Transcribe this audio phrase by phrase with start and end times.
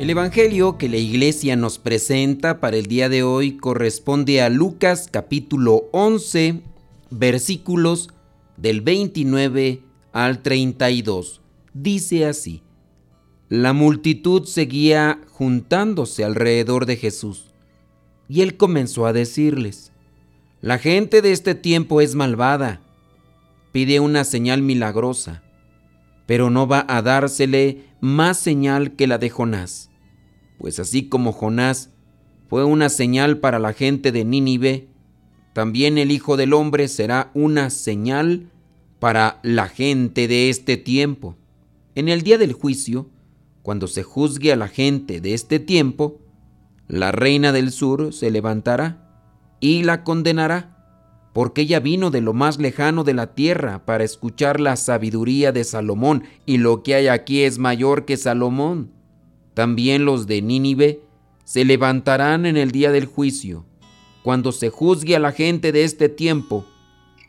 [0.00, 5.10] El Evangelio que la iglesia nos presenta para el día de hoy corresponde a Lucas
[5.10, 6.62] capítulo 11
[7.10, 8.08] versículos
[8.56, 9.82] del 29
[10.14, 11.42] al 32.
[11.74, 12.62] Dice así,
[13.50, 17.52] la multitud seguía juntándose alrededor de Jesús
[18.26, 19.92] y él comenzó a decirles,
[20.62, 22.80] la gente de este tiempo es malvada,
[23.70, 25.42] pide una señal milagrosa,
[26.24, 29.89] pero no va a dársele más señal que la de Jonás
[30.60, 31.90] pues así como Jonás
[32.48, 34.88] fue una señal para la gente de Nínive,
[35.54, 38.50] también el Hijo del Hombre será una señal
[38.98, 41.34] para la gente de este tiempo.
[41.94, 43.08] En el día del juicio,
[43.62, 46.20] cuando se juzgue a la gente de este tiempo,
[46.88, 50.76] la reina del sur se levantará y la condenará,
[51.32, 55.64] porque ella vino de lo más lejano de la tierra para escuchar la sabiduría de
[55.64, 58.99] Salomón, y lo que hay aquí es mayor que Salomón.
[59.54, 61.02] También los de Nínive
[61.44, 63.64] se levantarán en el día del juicio,
[64.22, 66.64] cuando se juzgue a la gente de este tiempo,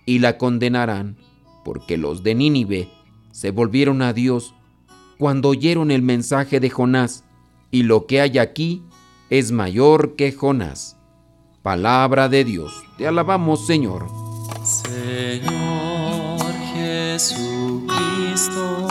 [0.06, 1.18] y la condenarán,
[1.64, 2.90] porque los de Nínive
[3.32, 4.54] se volvieron a Dios
[5.18, 7.24] cuando oyeron el mensaje de Jonás,
[7.72, 8.84] y lo que hay aquí
[9.30, 10.98] es mayor que Jonás.
[11.62, 14.08] Palabra de Dios, te alabamos Señor.
[14.64, 16.42] Señor
[16.74, 18.91] Jesucristo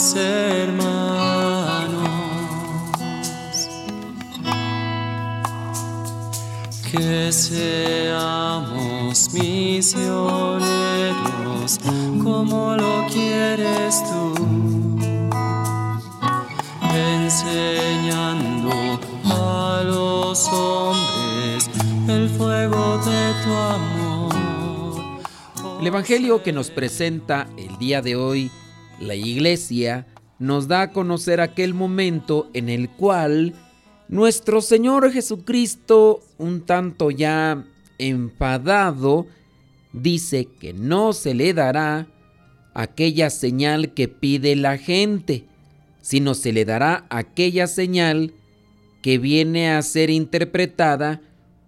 [0.00, 0.88] los hermanos.
[6.90, 10.64] Que seamos misioneros
[12.22, 14.32] como lo quieres tú,
[16.94, 18.70] enseñando
[19.24, 21.68] a los hombres
[22.08, 24.34] el fuego de tu amor.
[25.80, 28.50] El Evangelio que nos presenta el día de hoy
[29.00, 30.06] la iglesia
[30.38, 33.54] nos da a conocer aquel momento en el cual
[34.08, 37.64] nuestro Señor Jesucristo, un tanto ya
[37.98, 39.26] enfadado,
[39.92, 42.08] dice que no se le dará
[42.74, 45.44] aquella señal que pide la gente,
[46.00, 48.32] sino se le dará aquella señal
[49.02, 51.20] que viene a ser interpretada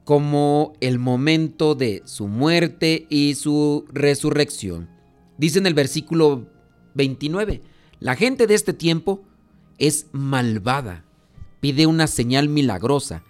[0.05, 4.89] como el momento de su muerte y su resurrección.
[5.39, 6.52] Dice en el versículo
[6.95, 7.63] 29.
[8.01, 9.23] La gente de este tiempo
[9.79, 11.05] es malvada,
[11.61, 13.23] pide una señal milagrosa,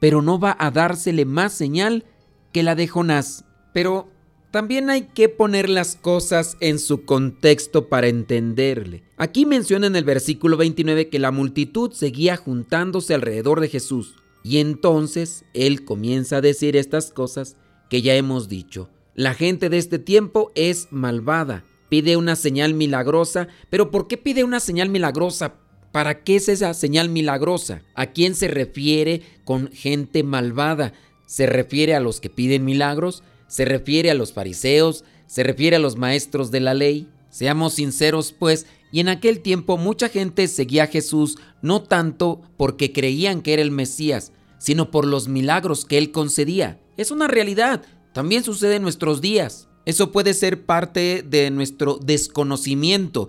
[0.00, 2.04] pero no va a dársele más señal
[2.52, 3.44] que la de Jonás.
[3.72, 4.08] Pero
[4.50, 9.02] también hay que poner las cosas en su contexto para entenderle.
[9.16, 14.14] Aquí menciona en el versículo 29 que la multitud seguía juntándose alrededor de Jesús.
[14.42, 17.56] Y entonces él comienza a decir estas cosas
[17.90, 18.88] que ya hemos dicho.
[19.14, 24.44] La gente de este tiempo es malvada, pide una señal milagrosa, pero ¿por qué pide
[24.44, 25.54] una señal milagrosa?
[25.92, 27.82] ¿Para qué es esa señal milagrosa?
[27.94, 30.92] ¿A quién se refiere con gente malvada?
[31.26, 33.22] ¿Se refiere a los que piden milagros?
[33.48, 35.04] ¿Se refiere a los fariseos?
[35.26, 37.08] ¿Se refiere a los maestros de la ley?
[37.30, 42.92] Seamos sinceros, pues, y en aquel tiempo mucha gente seguía a Jesús no tanto porque
[42.92, 46.80] creían que era el Mesías, sino por los milagros que él concedía.
[46.96, 47.82] Es una realidad,
[48.12, 49.68] también sucede en nuestros días.
[49.86, 53.28] Eso puede ser parte de nuestro desconocimiento,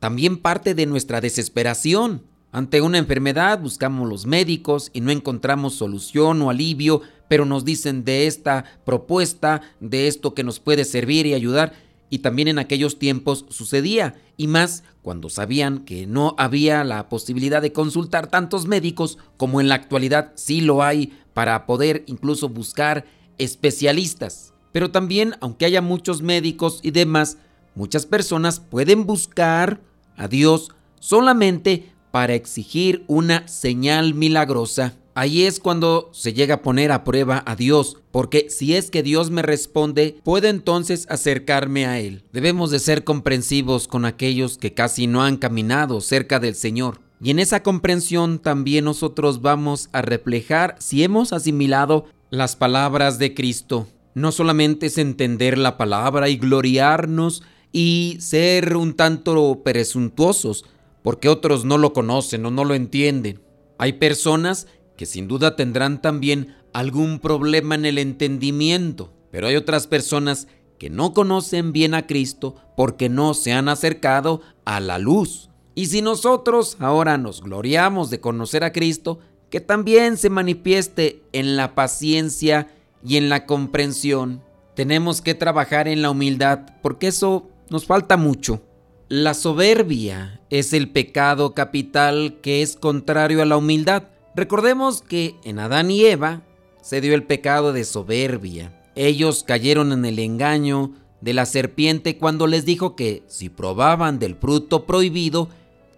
[0.00, 2.22] también parte de nuestra desesperación.
[2.50, 8.06] Ante una enfermedad buscamos los médicos y no encontramos solución o alivio, pero nos dicen
[8.06, 11.74] de esta propuesta, de esto que nos puede servir y ayudar.
[12.08, 17.60] Y también en aquellos tiempos sucedía, y más cuando sabían que no había la posibilidad
[17.60, 23.04] de consultar tantos médicos como en la actualidad sí lo hay para poder incluso buscar
[23.36, 24.54] especialistas.
[24.72, 27.38] Pero también, aunque haya muchos médicos y demás,
[27.74, 29.80] muchas personas pueden buscar
[30.16, 30.70] a Dios
[31.00, 34.94] solamente para exigir una señal milagrosa.
[35.14, 39.02] Ahí es cuando se llega a poner a prueba a Dios, porque si es que
[39.02, 42.22] Dios me responde, puedo entonces acercarme a Él.
[42.32, 47.00] Debemos de ser comprensivos con aquellos que casi no han caminado cerca del Señor.
[47.20, 53.34] Y en esa comprensión también nosotros vamos a reflejar si hemos asimilado las palabras de
[53.34, 53.88] Cristo.
[54.18, 60.64] No solamente es entender la palabra y gloriarnos y ser un tanto presuntuosos,
[61.02, 63.40] porque otros no lo conocen o no lo entienden.
[63.78, 64.66] Hay personas
[64.96, 70.48] que sin duda tendrán también algún problema en el entendimiento, pero hay otras personas
[70.80, 75.48] que no conocen bien a Cristo porque no se han acercado a la luz.
[75.76, 81.56] Y si nosotros ahora nos gloriamos de conocer a Cristo, que también se manifieste en
[81.56, 82.66] la paciencia
[83.04, 84.42] y en la comprensión.
[84.74, 88.62] Tenemos que trabajar en la humildad porque eso nos falta mucho.
[89.08, 94.04] La soberbia es el pecado capital que es contrario a la humildad.
[94.34, 96.42] Recordemos que en Adán y Eva
[96.82, 98.78] se dio el pecado de soberbia.
[98.94, 104.36] Ellos cayeron en el engaño de la serpiente cuando les dijo que si probaban del
[104.36, 105.48] fruto prohibido,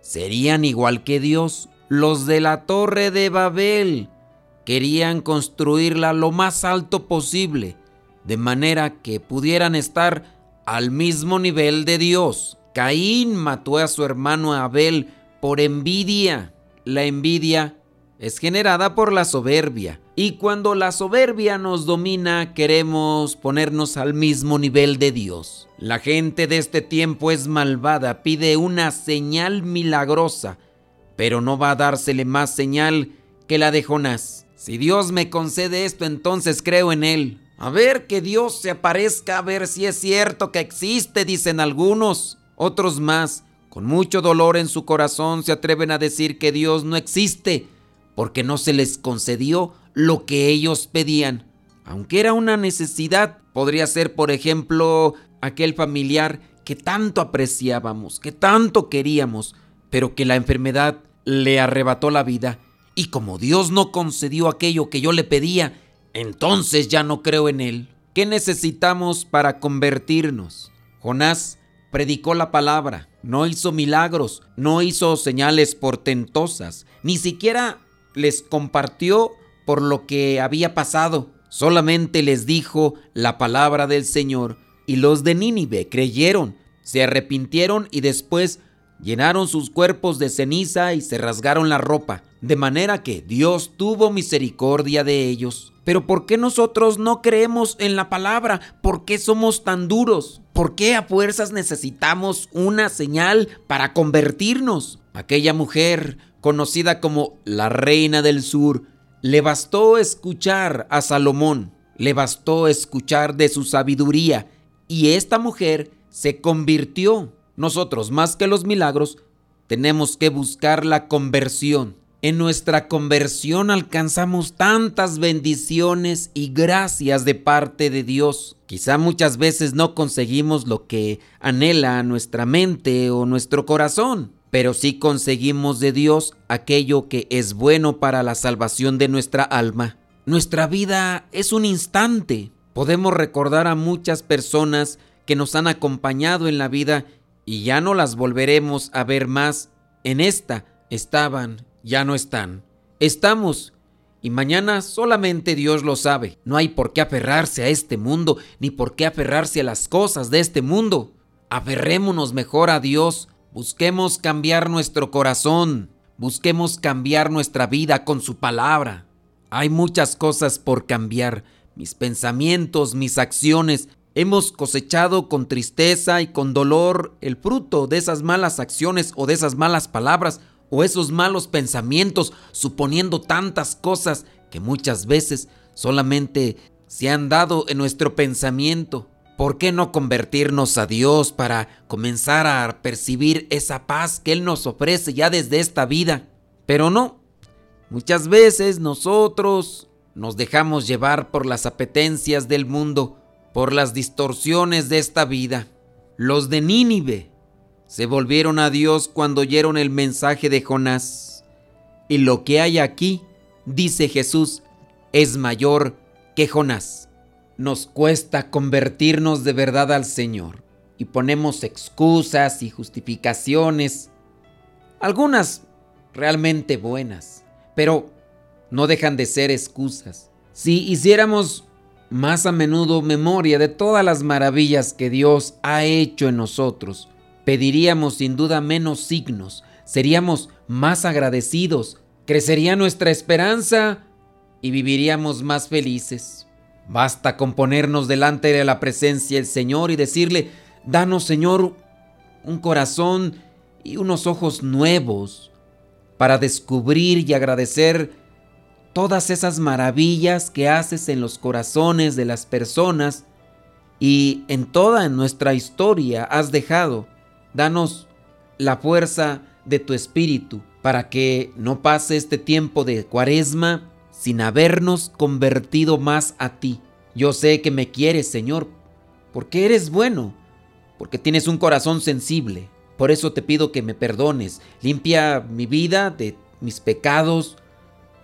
[0.00, 1.68] serían igual que Dios.
[1.88, 4.08] Los de la torre de Babel
[4.70, 7.76] querían construirla lo más alto posible,
[8.22, 12.56] de manera que pudieran estar al mismo nivel de Dios.
[12.72, 15.08] Caín mató a su hermano Abel
[15.40, 16.54] por envidia.
[16.84, 17.78] La envidia
[18.20, 20.00] es generada por la soberbia.
[20.14, 25.66] Y cuando la soberbia nos domina, queremos ponernos al mismo nivel de Dios.
[25.78, 30.58] La gente de este tiempo es malvada, pide una señal milagrosa,
[31.16, 33.10] pero no va a dársele más señal
[33.48, 34.46] que la de Jonás.
[34.60, 37.38] Si Dios me concede esto, entonces creo en Él.
[37.56, 42.36] A ver que Dios se aparezca, a ver si es cierto que existe, dicen algunos.
[42.56, 46.96] Otros más, con mucho dolor en su corazón, se atreven a decir que Dios no
[46.96, 47.68] existe
[48.14, 51.46] porque no se les concedió lo que ellos pedían.
[51.86, 58.90] Aunque era una necesidad, podría ser, por ejemplo, aquel familiar que tanto apreciábamos, que tanto
[58.90, 59.54] queríamos,
[59.88, 62.58] pero que la enfermedad le arrebató la vida.
[63.00, 65.72] Y como Dios no concedió aquello que yo le pedía,
[66.12, 67.88] entonces ya no creo en Él.
[68.12, 70.70] ¿Qué necesitamos para convertirnos?
[70.98, 71.58] Jonás
[71.90, 77.78] predicó la palabra, no hizo milagros, no hizo señales portentosas, ni siquiera
[78.14, 79.30] les compartió
[79.64, 81.30] por lo que había pasado.
[81.48, 88.02] Solamente les dijo la palabra del Señor y los de Nínive creyeron, se arrepintieron y
[88.02, 88.58] después
[89.02, 94.10] llenaron sus cuerpos de ceniza y se rasgaron la ropa, de manera que Dios tuvo
[94.10, 95.72] misericordia de ellos.
[95.84, 98.60] Pero ¿por qué nosotros no creemos en la palabra?
[98.82, 100.40] ¿Por qué somos tan duros?
[100.52, 104.98] ¿Por qué a fuerzas necesitamos una señal para convertirnos?
[105.12, 108.84] Aquella mujer conocida como la Reina del Sur,
[109.22, 114.46] le bastó escuchar a Salomón, le bastó escuchar de su sabiduría
[114.88, 117.32] y esta mujer se convirtió.
[117.56, 119.18] Nosotros, más que los milagros,
[119.66, 121.96] tenemos que buscar la conversión.
[122.22, 128.56] En nuestra conversión alcanzamos tantas bendiciones y gracias de parte de Dios.
[128.66, 134.98] Quizá muchas veces no conseguimos lo que anhela nuestra mente o nuestro corazón pero sí
[134.98, 139.96] conseguimos de Dios aquello que es bueno para la salvación de nuestra alma.
[140.26, 142.50] Nuestra vida es un instante.
[142.72, 147.04] Podemos recordar a muchas personas que nos han acompañado en la vida
[147.46, 149.70] y ya no las volveremos a ver más.
[150.02, 152.64] En esta estaban, ya no están.
[152.98, 153.72] Estamos
[154.22, 156.38] y mañana solamente Dios lo sabe.
[156.44, 160.30] No hay por qué aferrarse a este mundo ni por qué aferrarse a las cosas
[160.30, 161.12] de este mundo.
[161.48, 169.06] Aferrémonos mejor a Dios, Busquemos cambiar nuestro corazón, busquemos cambiar nuestra vida con su palabra.
[169.50, 171.42] Hay muchas cosas por cambiar,
[171.74, 173.88] mis pensamientos, mis acciones.
[174.14, 179.34] Hemos cosechado con tristeza y con dolor el fruto de esas malas acciones o de
[179.34, 187.10] esas malas palabras o esos malos pensamientos, suponiendo tantas cosas que muchas veces solamente se
[187.10, 189.08] han dado en nuestro pensamiento.
[189.36, 194.66] ¿Por qué no convertirnos a Dios para comenzar a percibir esa paz que Él nos
[194.66, 196.28] ofrece ya desde esta vida?
[196.66, 197.20] Pero no,
[197.88, 203.18] muchas veces nosotros nos dejamos llevar por las apetencias del mundo,
[203.54, 205.68] por las distorsiones de esta vida.
[206.16, 207.29] Los de Nínive
[207.90, 211.42] se volvieron a Dios cuando oyeron el mensaje de Jonás.
[212.08, 213.22] Y lo que hay aquí,
[213.66, 214.62] dice Jesús,
[215.12, 215.96] es mayor
[216.36, 217.08] que Jonás
[217.56, 220.62] nos cuesta convertirnos de verdad al Señor
[220.98, 224.10] y ponemos excusas y justificaciones,
[225.00, 225.62] algunas
[226.14, 227.42] realmente buenas,
[227.74, 228.08] pero
[228.70, 230.30] no dejan de ser excusas.
[230.52, 231.64] Si hiciéramos
[232.08, 237.08] más a menudo memoria de todas las maravillas que Dios ha hecho en nosotros,
[237.50, 244.04] pediríamos sin duda menos signos, seríamos más agradecidos, crecería nuestra esperanza
[244.62, 246.46] y viviríamos más felices.
[246.88, 250.52] Basta con ponernos delante de la presencia del Señor y decirle,
[250.86, 251.74] danos Señor
[252.44, 253.34] un corazón
[253.82, 255.50] y unos ojos nuevos
[256.18, 258.12] para descubrir y agradecer
[258.92, 263.24] todas esas maravillas que haces en los corazones de las personas
[263.98, 267.09] y en toda nuestra historia has dejado.
[267.54, 268.06] Danos
[268.58, 275.10] la fuerza de tu espíritu para que no pase este tiempo de cuaresma sin habernos
[275.10, 276.80] convertido más a ti.
[277.14, 278.68] Yo sé que me quieres, Señor,
[279.32, 280.34] porque eres bueno,
[280.98, 282.68] porque tienes un corazón sensible.
[282.96, 284.60] Por eso te pido que me perdones.
[284.82, 287.56] Limpia mi vida de mis pecados,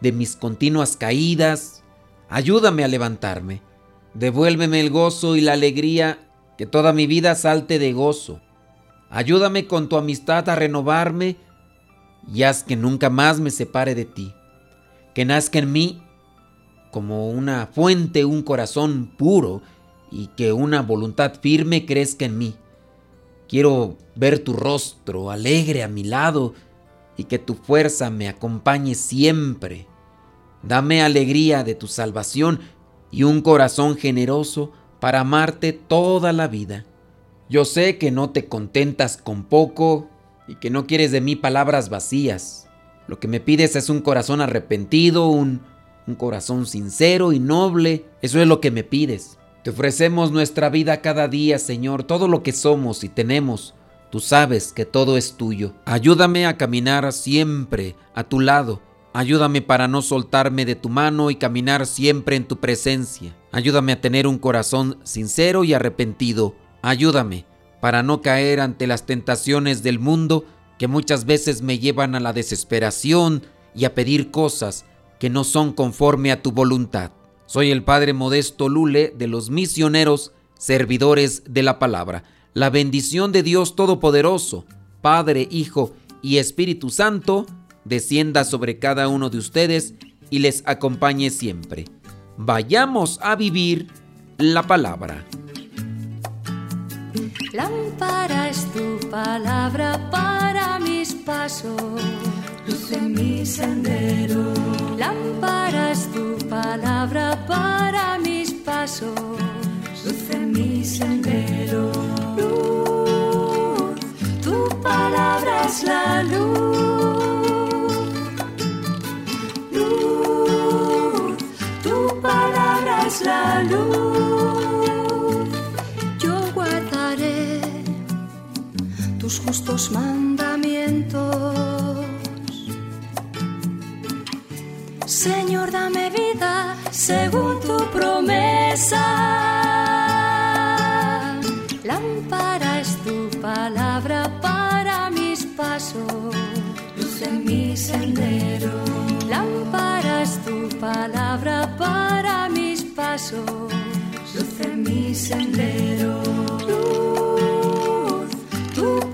[0.01, 1.83] de mis continuas caídas.
[2.29, 3.63] Ayúdame a levantarme.
[4.15, 8.41] Devuélveme el gozo y la alegría, que toda mi vida salte de gozo.
[9.11, 11.37] Ayúdame con tu amistad a renovarme
[12.33, 14.35] y haz que nunca más me separe de ti.
[15.15, 16.03] Que nazca en mí
[16.91, 19.63] como una fuente un corazón puro
[20.11, 22.57] y que una voluntad firme crezca en mí.
[23.49, 26.55] Quiero ver tu rostro alegre a mi lado
[27.17, 29.87] y que tu fuerza me acompañe siempre.
[30.63, 32.61] Dame alegría de tu salvación
[33.11, 36.85] y un corazón generoso para amarte toda la vida.
[37.49, 40.09] Yo sé que no te contentas con poco
[40.49, 42.69] y que no quieres de mí palabras vacías.
[43.07, 45.63] Lo que me pides es un corazón arrepentido, un,
[46.07, 48.05] un corazón sincero y noble.
[48.23, 49.39] Eso es lo que me pides.
[49.63, 53.75] Te ofrecemos nuestra vida cada día, Señor, todo lo que somos y tenemos
[54.11, 55.75] Tú sabes que todo es tuyo.
[55.85, 58.81] Ayúdame a caminar siempre a tu lado.
[59.13, 63.35] Ayúdame para no soltarme de tu mano y caminar siempre en tu presencia.
[63.51, 66.55] Ayúdame a tener un corazón sincero y arrepentido.
[66.87, 67.47] Ayúdame
[67.81, 70.45] para no caer ante las tentaciones del mundo
[70.79, 73.43] que muchas veces me llevan a la desesperación
[73.75, 74.85] y a pedir cosas
[75.19, 77.11] que no son conforme a tu voluntad.
[77.47, 82.23] Soy el Padre Modesto Lule de los misioneros servidores de la palabra
[82.55, 84.65] la bendición de Dios Todopoderoso,
[85.03, 87.47] Padre, Hijo y Espíritu Santo,
[87.85, 89.95] descienda sobre cada uno de ustedes
[90.31, 91.87] y les acompañe siempre.
[92.37, 93.89] Vayamos a vivir
[94.39, 95.27] la palabra.
[97.53, 101.81] Lámpara es tu palabra para mis pasos,
[102.67, 104.53] luz en mi sendero.
[104.97, 109.15] Lámpara es tu palabra para mis pasos,
[129.91, 132.05] mandamientos.
[135.07, 139.05] Señor, dame vida según tu promesa.
[141.85, 144.41] Lámpara es tu palabra
[146.97, 148.73] luz en mi sendero.
[149.29, 153.73] Lámparas tu palabra para mis pasos,
[154.35, 157.16] luz en mi sendero.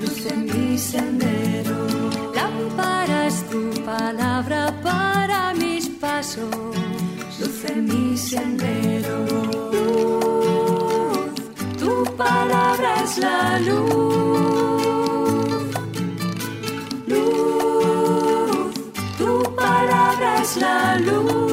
[0.00, 1.76] Luz en mi sendero.
[2.34, 6.48] Lámpara tu palabra para mis pasos,
[7.38, 9.50] luz en mi sendero
[12.20, 14.02] palabra es la luz.
[17.06, 18.74] Luz,
[19.18, 21.49] tu palabra es la luz.